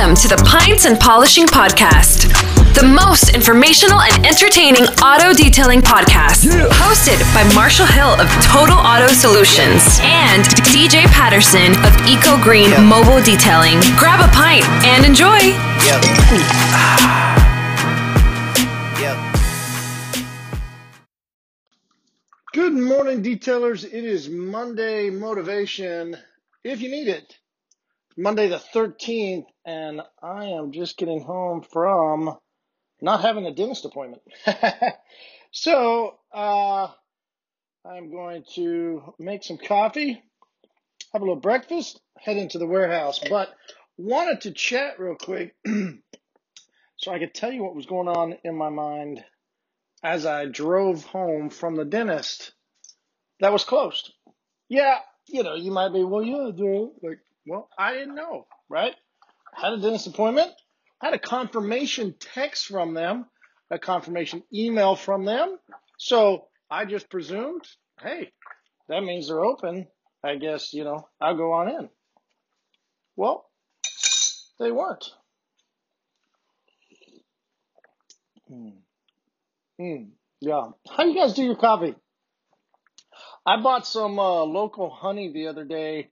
[0.00, 2.32] Welcome to the Pints and Polishing Podcast,
[2.72, 6.48] the most informational and entertaining auto detailing podcast.
[6.80, 10.42] Hosted by Marshall Hill of Total Auto Solutions and
[10.72, 13.78] DJ Patterson of Eco Green Mobile Detailing.
[13.98, 15.36] Grab a pint and enjoy.
[15.84, 16.00] Yep.
[19.04, 19.20] yep.
[22.54, 23.84] Good morning, detailers.
[23.84, 26.16] It is Monday motivation
[26.64, 27.39] if you need it.
[28.16, 32.36] Monday the 13th, and I am just getting home from
[33.00, 34.22] not having a dentist appointment.
[35.52, 36.88] so, uh,
[37.84, 40.22] I'm going to make some coffee,
[41.12, 43.20] have a little breakfast, head into the warehouse.
[43.28, 43.54] But
[43.96, 45.54] wanted to chat real quick
[46.96, 49.24] so I could tell you what was going on in my mind
[50.02, 52.52] as I drove home from the dentist
[53.40, 54.12] that was closed.
[54.68, 56.90] Yeah, you know, you might be, well, yeah, dude.
[57.02, 58.94] Like, well, I didn't know, right?
[59.52, 60.52] Had a dentist appointment,
[61.00, 63.26] had a confirmation text from them,
[63.72, 65.58] a confirmation email from them.
[65.98, 67.64] So I just presumed,
[68.00, 68.30] hey,
[68.88, 69.88] that means they're open.
[70.22, 71.88] I guess, you know, I'll go on in.
[73.16, 73.44] Well,
[74.60, 75.10] they weren't.
[78.46, 78.68] Hmm.
[79.76, 80.02] Hmm.
[80.40, 80.68] Yeah.
[80.88, 81.96] How do you guys do your coffee?
[83.44, 86.10] I bought some uh, local honey the other day.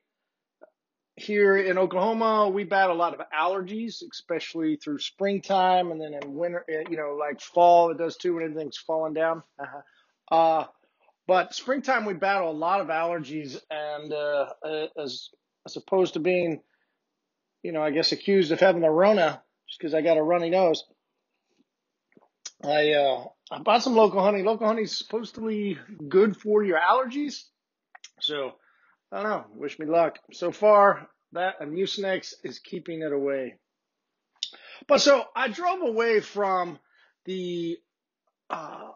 [1.19, 6.35] Here in Oklahoma, we battle a lot of allergies, especially through springtime and then in
[6.35, 9.43] winter, eh, you know, like fall, it does too when everything's falling down.
[9.59, 10.37] Uh-huh.
[10.37, 10.67] Uh,
[11.27, 15.29] but springtime, we battle a lot of allergies, and uh, uh as
[15.67, 16.63] as opposed to being,
[17.63, 20.51] you know, I guess accused of having the Rona just because I got a runny
[20.51, 20.85] nose,
[22.65, 24.43] I uh, I bought some local honey.
[24.43, 27.45] Local honey is supposedly good for your allergies.
[28.21, 28.55] So
[29.13, 29.45] I don't know.
[29.55, 30.19] Wish me luck.
[30.33, 33.55] So far, that and Mucinex is keeping it away.
[34.87, 36.79] But so I drove away from
[37.25, 37.79] the
[38.51, 38.91] uh,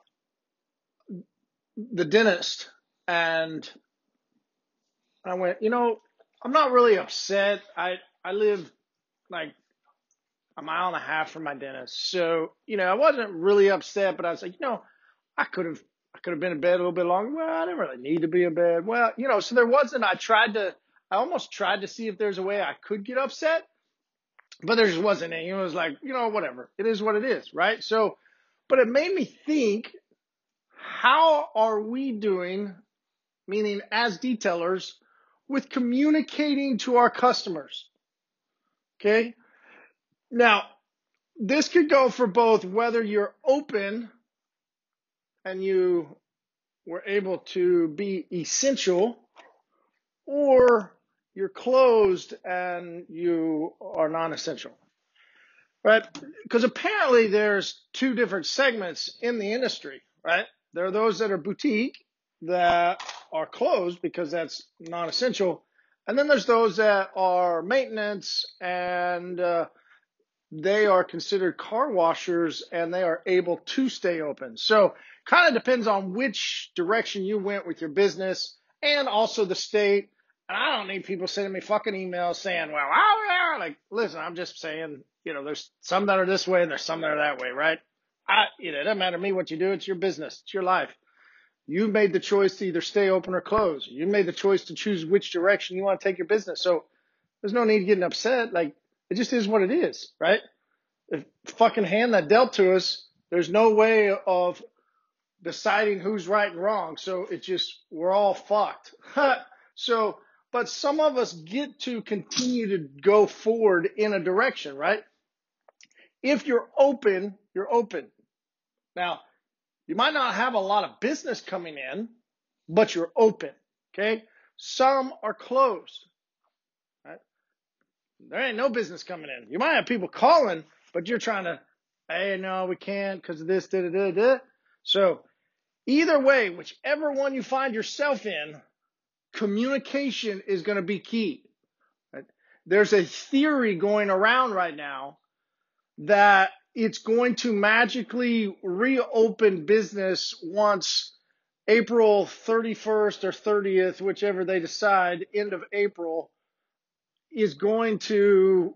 [1.77, 2.71] the dentist,
[3.09, 3.69] and
[5.25, 5.63] I went.
[5.63, 6.01] You know,
[6.43, 7.63] I'm not really upset.
[7.77, 8.71] I I live
[9.31, 9.55] like
[10.57, 12.11] a mile and a half from my dentist.
[12.11, 14.83] So, you know, I wasn't really upset, but I was like, you know,
[15.37, 15.83] I could have,
[16.15, 17.37] I could have been in bed a little bit longer.
[17.37, 18.87] Well, I didn't really need to be in bed.
[18.87, 20.75] Well, you know, so there wasn't, I tried to,
[21.11, 23.67] I almost tried to see if there's a way I could get upset,
[24.63, 25.49] but there just wasn't any.
[25.49, 26.71] It was like, you know, whatever.
[26.79, 27.83] It is what it is, right?
[27.83, 28.19] So,
[28.69, 29.93] but it made me think,
[30.77, 32.75] how are we doing,
[33.47, 34.93] meaning as detailers,
[35.49, 37.89] with communicating to our customers?
[39.01, 39.35] Okay.
[40.31, 40.65] Now,
[41.37, 44.11] this could go for both whether you're open
[45.45, 46.17] and you
[46.87, 49.19] were able to be essential
[50.27, 50.93] or
[51.35, 54.73] you're closed and you are non-essential.
[55.85, 56.05] Right?
[56.45, 60.47] Because apparently there's two different segments in the industry, right?
[60.75, 62.05] There are those that are boutique
[62.43, 63.03] that
[63.33, 65.65] are closed because that's non-essential.
[66.07, 69.67] And then there's those that are maintenance and uh,
[70.53, 74.57] they are considered car washers and they are able to stay open.
[74.57, 74.95] So
[75.27, 80.11] kind of depends on which direction you went with your business and also the state.
[80.49, 82.89] And I don't need people sending me fucking emails saying, well,
[83.29, 86.71] yeah, like, listen, I'm just saying, you know, there's some that are this way and
[86.71, 87.79] there's some that are that way, right?
[88.29, 89.73] I, you know, it doesn't matter to me what you do.
[89.73, 90.41] It's your business.
[90.43, 90.91] It's your life.
[91.67, 93.87] You made the choice to either stay open or close.
[93.89, 96.61] You made the choice to choose which direction you want to take your business.
[96.61, 96.85] So
[97.41, 98.53] there's no need getting upset.
[98.53, 98.75] Like,
[99.11, 100.41] it just is what it is, right?
[101.09, 104.63] The fucking hand that dealt to us, there's no way of
[105.43, 106.97] deciding who's right and wrong.
[106.97, 108.95] So it just, we're all fucked.
[109.75, 110.19] so,
[110.53, 115.03] but some of us get to continue to go forward in a direction, right?
[116.23, 118.09] If you're open, you're open.
[118.95, 119.21] Now,
[119.87, 122.09] you might not have a lot of business coming in,
[122.69, 123.51] but you're open.
[123.93, 124.23] Okay.
[124.57, 126.07] Some are closed.
[127.05, 127.19] Right?
[128.21, 129.51] There ain't no business coming in.
[129.51, 131.61] You might have people calling, but you're trying to,
[132.09, 134.39] hey, no, we can't because of this, da, da, da, da.
[134.85, 135.23] So
[135.87, 138.61] either way, whichever one you find yourself in,
[139.33, 141.45] communication is going to be key.
[142.67, 145.19] There's a theory going around right now
[145.99, 151.13] that it's going to magically reopen business once
[151.69, 156.31] April 31st or 30th, whichever they decide, end of April,
[157.31, 158.75] is going to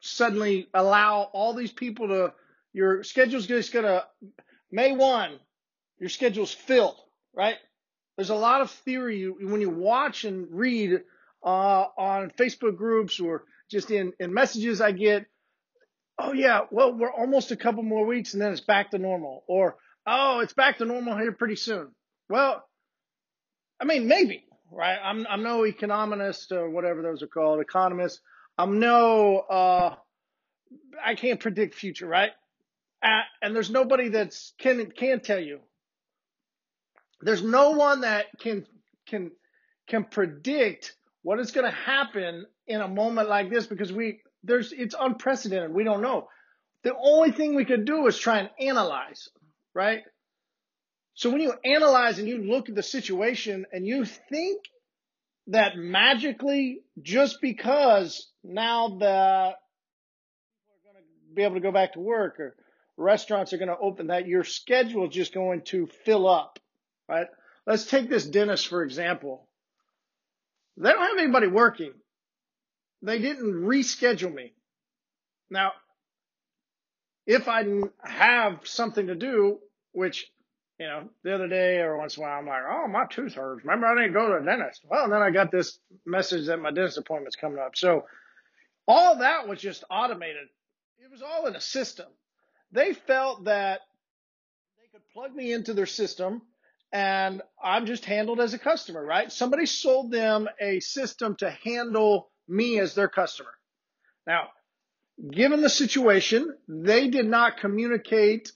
[0.00, 2.32] suddenly allow all these people to,
[2.72, 4.04] your schedule's just going to,
[4.74, 5.38] May 1,
[6.00, 6.96] your schedule's filled,
[7.32, 7.54] right?
[8.16, 11.00] There's a lot of theory when you watch and read
[11.44, 15.26] uh, on Facebook groups or just in, in messages I get,
[16.18, 19.44] oh yeah, well, we're almost a couple more weeks and then it's back to normal.
[19.46, 19.76] Or,
[20.08, 21.92] oh, it's back to normal here pretty soon.
[22.28, 22.64] Well,
[23.80, 24.98] I mean, maybe, right?
[25.00, 28.20] I'm, I'm no economist or whatever those are called, economist.
[28.58, 29.94] I'm no, uh,
[31.00, 32.32] I can't predict future, right?
[33.04, 35.60] Uh, and there's nobody that's can can tell you.
[37.20, 38.66] There's no one that can
[39.06, 39.30] can
[39.86, 44.72] can predict what is going to happen in a moment like this because we there's
[44.72, 45.74] it's unprecedented.
[45.74, 46.28] We don't know.
[46.82, 49.28] The only thing we could do is try and analyze,
[49.74, 50.02] right?
[51.14, 54.62] So when you analyze and you look at the situation and you think
[55.48, 59.54] that magically just because now the
[60.56, 62.56] people are going to be able to go back to work or
[62.96, 66.58] restaurants are going to open that your schedule is just going to fill up,
[67.08, 67.26] right?
[67.66, 69.46] Let's take this dentist for example.
[70.76, 71.92] They don't have anybody working.
[73.02, 74.54] They didn't reschedule me.
[75.50, 75.72] Now,
[77.26, 77.64] if I
[78.02, 79.58] have something to do,
[79.92, 80.30] which,
[80.78, 83.34] you know, the other day or once in a while, I'm like, oh, my tooth
[83.34, 83.64] hurts.
[83.64, 84.82] Remember, I didn't go to the dentist.
[84.88, 87.76] Well, then I got this message that my dentist appointment's coming up.
[87.76, 88.04] So
[88.86, 90.48] all that was just automated.
[90.98, 92.06] It was all in a system.
[92.74, 93.82] They felt that
[94.76, 96.42] they could plug me into their system
[96.92, 99.30] and I'm just handled as a customer, right?
[99.30, 103.50] Somebody sold them a system to handle me as their customer.
[104.26, 104.48] Now,
[105.30, 108.50] given the situation, they did not communicate.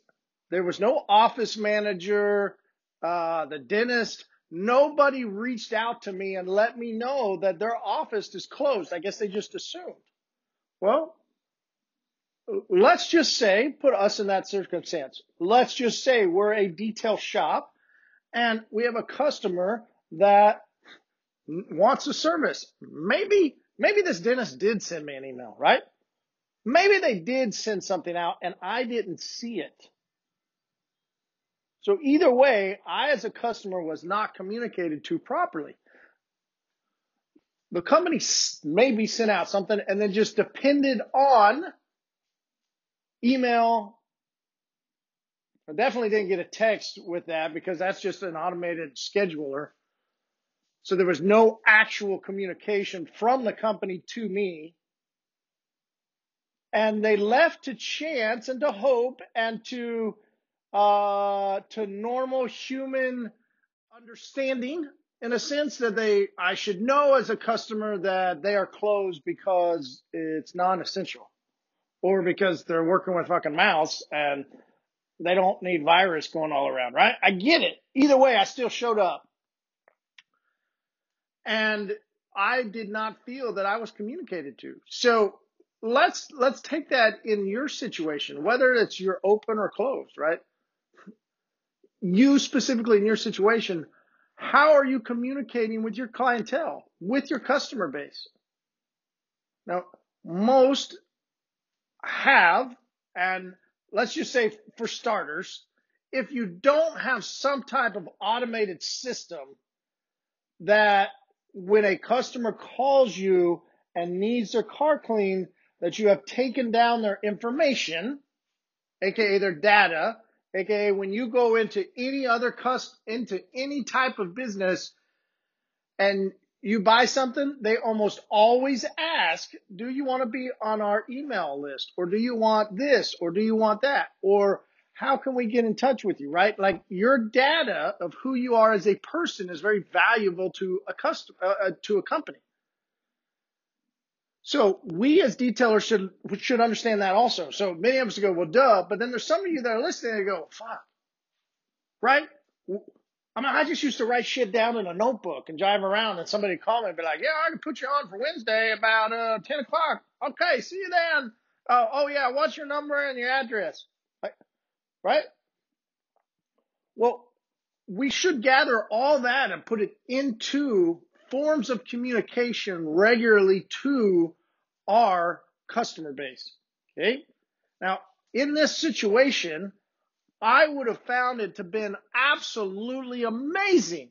[0.51, 2.57] There was no office manager,
[3.03, 4.25] uh, the dentist.
[4.51, 8.93] Nobody reached out to me and let me know that their office is closed.
[8.93, 9.95] I guess they just assumed.
[10.81, 11.15] Well,
[12.69, 15.23] let's just say, put us in that circumstance.
[15.39, 17.73] Let's just say we're a detail shop
[18.33, 20.63] and we have a customer that
[21.47, 22.67] wants a service.
[22.81, 25.83] Maybe, maybe this dentist did send me an email, right?
[26.65, 29.89] Maybe they did send something out and I didn't see it.
[31.83, 35.77] So either way, I as a customer was not communicated to properly.
[37.71, 38.21] The company
[38.65, 41.65] maybe sent out something and then just depended on
[43.23, 43.99] email
[45.69, 49.69] I definitely didn't get a text with that because that's just an automated scheduler.
[50.83, 54.75] So there was no actual communication from the company to me.
[56.73, 60.17] And they left to chance and to hope and to
[60.73, 63.31] uh, to normal human
[63.95, 64.89] understanding
[65.21, 69.23] in a sense that they I should know as a customer that they are closed
[69.25, 71.31] because it's non-essential
[72.03, 74.45] or because they're working with fucking mouse and
[75.21, 77.15] they don't need virus going all around, right?
[77.23, 77.83] I get it.
[77.95, 79.27] Either way, I still showed up.
[81.45, 81.93] And
[82.37, 84.77] I did not feel that I was communicated to.
[84.89, 85.39] So
[85.83, 90.39] let's, let's take that in your situation, whether it's you're open or closed, right?
[92.01, 93.87] You specifically in your situation,
[94.37, 98.29] how are you communicating with your clientele, with your customer base?
[99.67, 99.83] Now,
[100.25, 100.97] most
[102.05, 102.75] have,
[103.15, 103.55] and
[103.93, 105.65] let's just say for starters,
[106.13, 109.57] if you don't have some type of automated system
[110.61, 111.11] that
[111.53, 113.63] when a customer calls you
[113.95, 115.49] and needs their car cleaned,
[115.81, 118.19] that you have taken down their information,
[119.03, 120.17] aka their data,
[120.55, 124.93] aka when you go into any other cust into any type of business
[125.99, 131.05] and you buy something, they almost always ask, do you want to be on our
[131.09, 131.93] email list?
[131.97, 133.15] Or do you want this?
[133.21, 134.09] Or do you want that?
[134.23, 134.63] Or
[134.95, 136.59] how can we get in touch with you, right?
[136.59, 140.95] Like your data of who you are as a person is very valuable to a
[140.95, 142.39] customer, uh, uh, to a company.
[144.43, 147.51] So we as detailers should, should understand that also.
[147.51, 149.83] So many of us go, well, duh, but then there's some of you that are
[149.83, 150.83] listening and go, fuck,
[152.03, 152.27] right?
[153.39, 156.19] I mean, I just used to write shit down in a notebook and drive around,
[156.19, 158.73] and somebody call me and be like, "Yeah, I can put you on for Wednesday
[158.77, 161.33] about uh, ten o'clock." Okay, see you then.
[161.71, 163.85] Uh, oh yeah, what's your number and your address?
[164.25, 164.33] Right?
[165.05, 165.23] right?
[166.97, 167.29] Well,
[167.87, 174.35] we should gather all that and put it into forms of communication regularly to
[174.89, 176.51] our customer base.
[176.99, 177.23] Okay.
[177.81, 178.01] Now,
[178.35, 179.73] in this situation,
[180.41, 184.11] I would have found it to been absolutely amazing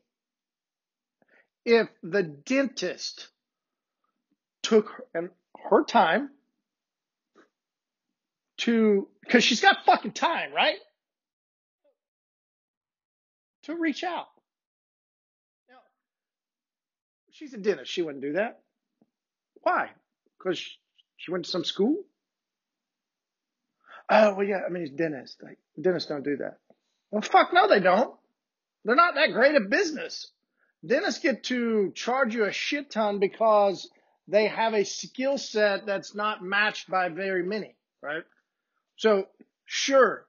[1.64, 3.28] if the dentist
[4.62, 5.30] took her,
[5.70, 6.30] her time
[8.58, 10.78] to, cause she's got fucking time, right?
[13.64, 14.26] To reach out.
[15.68, 15.76] Now,
[17.30, 17.90] she's a dentist.
[17.90, 18.60] She wouldn't do that.
[19.62, 19.90] Why?
[20.38, 20.58] Because
[21.16, 21.96] she went to some school?
[24.10, 25.36] Oh, well, yeah, I mean, he's.
[25.42, 26.58] Like, dentists don't do that.
[27.10, 28.14] Well, fuck no, they don't.
[28.84, 30.30] They're not that great at business.
[30.86, 33.90] Dentists get to charge you a shit ton because
[34.28, 38.22] they have a skill set that's not matched by very many, right?
[38.96, 39.26] So,
[39.66, 40.26] sure,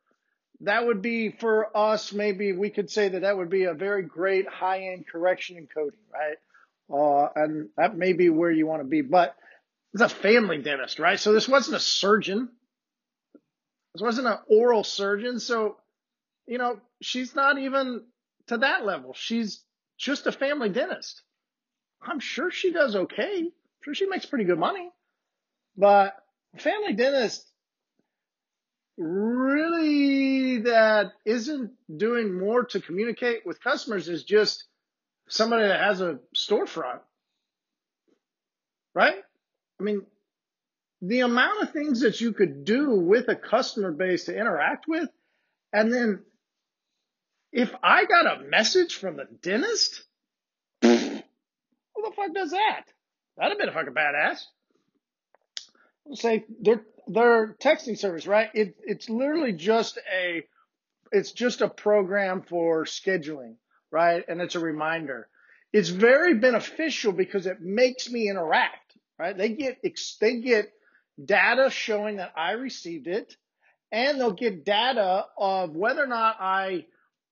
[0.62, 4.04] that would be for us, maybe we could say that that would be a very
[4.04, 6.38] great high end correction and coating, right?
[6.92, 9.36] Uh, and that may be where you want to be, but
[9.94, 11.20] it's a family dentist, right?
[11.20, 12.50] So this wasn't a surgeon.
[13.96, 15.40] Wasn't an oral surgeon.
[15.40, 15.78] So,
[16.46, 18.04] you know, she's not even
[18.48, 19.14] to that level.
[19.14, 19.64] She's
[19.98, 21.22] just a family dentist.
[22.02, 23.40] I'm sure she does okay.
[23.40, 23.52] I'm
[23.84, 24.90] sure she makes pretty good money.
[25.78, 26.16] But
[26.58, 27.46] family dentist
[28.98, 34.66] really that isn't doing more to communicate with customers is just
[35.30, 37.00] somebody that has a storefront.
[38.94, 39.24] Right?
[39.80, 40.06] I mean,
[41.02, 45.10] the amount of things that you could do with a customer base to interact with,
[45.72, 46.24] and then
[47.52, 50.04] if I got a message from the dentist,
[50.82, 52.86] who the fuck does that?
[53.38, 54.44] That'd have been a fucking badass.
[56.14, 58.50] Say their their texting service, right?
[58.54, 60.44] It it's literally just a
[61.12, 63.56] it's just a program for scheduling,
[63.92, 64.24] right?
[64.28, 65.28] And it's a reminder.
[65.72, 69.38] It's very beneficial because it makes me interact, right?
[69.38, 69.80] They get
[70.20, 70.72] they get
[71.24, 73.36] data showing that I received it,
[73.92, 76.86] and they'll get data of whether or not I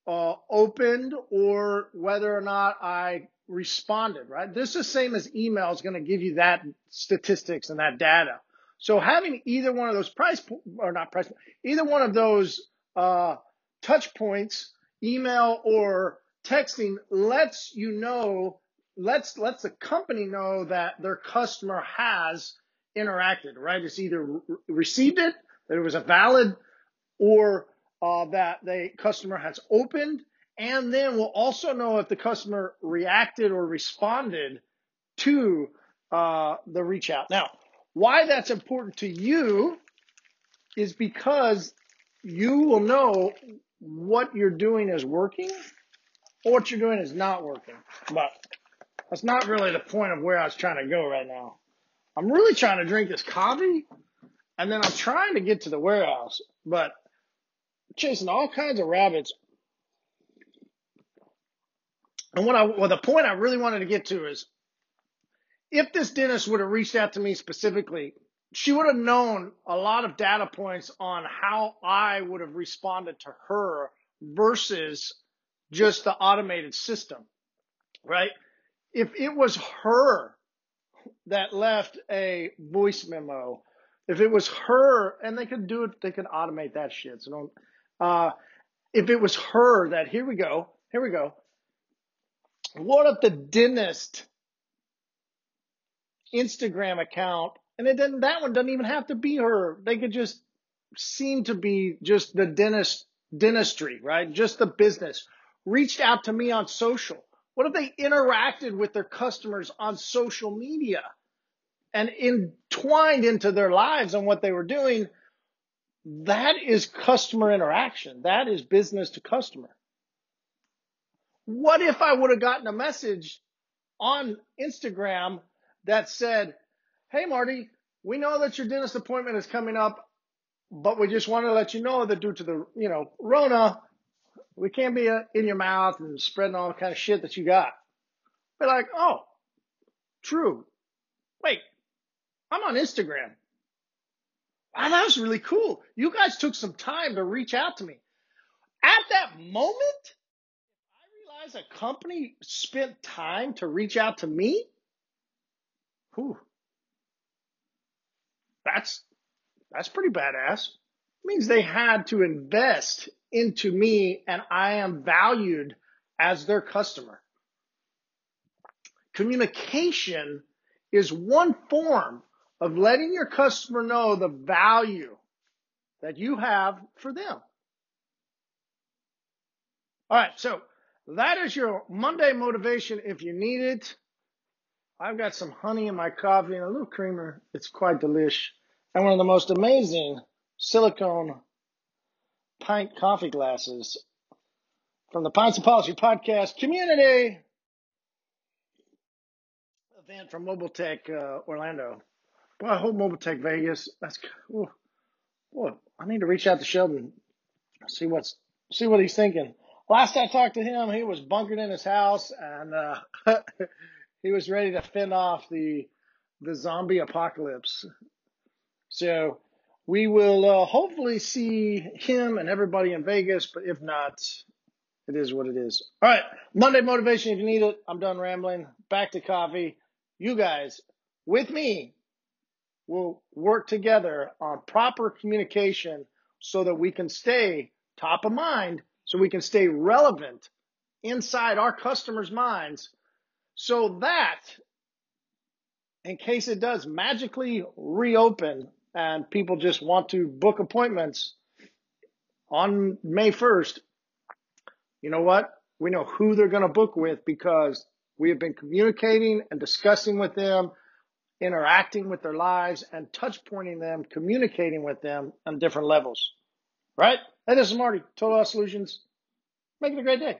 [0.08, 4.54] uh, opened or whether or not I responded, right?
[4.54, 7.98] This is the same as email is going to give you that statistics and that
[7.98, 8.40] data.
[8.80, 10.42] So having either one of those price
[10.78, 11.32] or not price,
[11.64, 12.62] either one of those
[12.96, 13.38] uh,
[13.82, 14.72] touch points,
[15.04, 18.60] email or texting, lets you know,
[18.96, 22.54] lets lets the company know that their customer has
[22.98, 23.84] interacted, right?
[23.84, 25.36] It's either re- received it,
[25.70, 26.56] that it was a valid,
[27.20, 27.68] or
[28.02, 30.22] uh, that the customer has opened,
[30.58, 34.62] and then we'll also know if the customer reacted or responded
[35.18, 35.70] to
[36.12, 37.30] uh, the reach out.
[37.30, 37.50] Now,
[37.94, 39.78] why that's important to you
[40.76, 41.74] is because
[42.24, 43.34] you will know
[43.80, 45.52] what you're doing is working
[46.46, 47.76] or what you're doing is not working.
[48.14, 48.30] But
[49.10, 51.56] that's not really the point of where I was trying to go right now.
[52.18, 53.86] I'm really trying to drink this coffee
[54.58, 56.92] and then I'm trying to get to the warehouse, but
[57.96, 59.34] chasing all kinds of rabbits.
[62.34, 64.48] And what I, well, the point I really wanted to get to is
[65.70, 68.14] if this dentist would have reached out to me specifically,
[68.52, 73.20] she would have known a lot of data points on how I would have responded
[73.22, 75.14] to her versus
[75.72, 77.26] just the automated system,
[78.04, 78.32] right?
[78.94, 80.37] If it was her
[81.28, 83.62] that left a voice memo,
[84.08, 87.22] if it was her, and they could do it, they could automate that shit.
[87.22, 87.52] So don't,
[88.00, 88.32] uh,
[88.94, 91.34] if it was her that, here we go, here we go.
[92.76, 94.26] What if the dentist
[96.34, 99.78] Instagram account, and it doesn't, that one doesn't even have to be her.
[99.84, 100.42] They could just
[100.96, 104.32] seem to be just the dentist, dentistry, right?
[104.32, 105.28] Just the business.
[105.66, 107.24] Reached out to me on social.
[107.58, 111.02] What if they interacted with their customers on social media
[111.92, 115.08] and entwined into their lives and what they were doing?
[116.06, 118.22] That is customer interaction.
[118.26, 119.76] That is business to customer.
[121.46, 123.42] What if I would have gotten a message
[124.00, 125.40] on Instagram
[125.86, 126.54] that said,
[127.10, 127.72] Hey, Marty,
[128.04, 130.08] we know that your dentist appointment is coming up,
[130.70, 133.82] but we just want to let you know that due to the, you know, Rona,
[134.58, 137.38] we can't be uh, in your mouth and spreading all the kind of shit that
[137.38, 137.70] you got.
[138.60, 139.20] Be like, oh,
[140.24, 140.66] true.
[141.44, 141.60] Wait,
[142.52, 143.32] I'm on Instagram.
[144.76, 145.82] Wow, that was really cool.
[145.96, 148.00] You guys took some time to reach out to me.
[148.84, 149.76] At that moment,
[150.96, 151.06] I
[151.40, 154.66] realized a company spent time to reach out to me,
[156.18, 156.36] Whew.
[158.66, 159.04] That's
[159.72, 160.68] that's pretty badass.
[160.68, 165.76] It means they had to invest into me and I am valued
[166.20, 167.22] as their customer.
[169.14, 170.44] Communication
[170.92, 172.22] is one form
[172.62, 175.16] of letting your customer know the value
[176.02, 177.42] that you have for them.
[180.10, 180.62] All right, so
[181.08, 183.96] that is your Monday motivation if you need it.
[185.00, 187.42] I've got some honey in my coffee and a little creamer.
[187.54, 188.48] It's quite delish.
[188.96, 190.20] And one of the most amazing
[190.58, 191.40] silicone
[192.60, 193.98] pint coffee glasses
[195.12, 197.40] from the Pints of Polishing podcast community.
[200.08, 202.02] event from Mobile Tech uh, Orlando.
[202.60, 203.90] Boy, I hope Mobile Tech Vegas.
[204.02, 204.20] That's
[204.54, 204.70] oh,
[205.54, 205.72] boy.
[206.00, 207.12] I need to reach out to Sheldon,
[207.88, 208.36] see what's
[208.72, 209.54] see what he's thinking.
[209.90, 213.00] Last I talked to him, he was bunkered in his house and uh,
[214.24, 215.88] he was ready to fend off the
[216.42, 217.86] the zombie apocalypse.
[218.90, 219.40] So
[219.88, 224.22] we will uh, hopefully see him and everybody in Vegas, but if not,
[225.08, 225.82] it is what it is.
[226.02, 227.78] All right, Monday motivation if you need it.
[227.88, 228.68] I'm done rambling.
[228.90, 229.78] Back to coffee.
[230.20, 230.82] You guys,
[231.26, 231.94] with me,
[232.88, 236.06] will work together on proper communication
[236.40, 240.50] so that we can stay top of mind, so we can stay relevant
[241.02, 242.90] inside our customers' minds,
[243.56, 244.42] so that
[246.04, 248.68] in case it does magically reopen
[248.98, 251.36] and people just want to book appointments
[252.50, 253.78] on May 1st,
[255.04, 255.54] you know what?
[255.80, 257.86] We know who they're going to book with because
[258.18, 260.72] we have been communicating and discussing with them,
[261.40, 266.32] interacting with their lives and touch pointing them, communicating with them on different levels.
[266.98, 267.20] Right?
[267.46, 269.02] Hey, this is Marty, Total Solutions.
[269.80, 270.40] Make it a great day.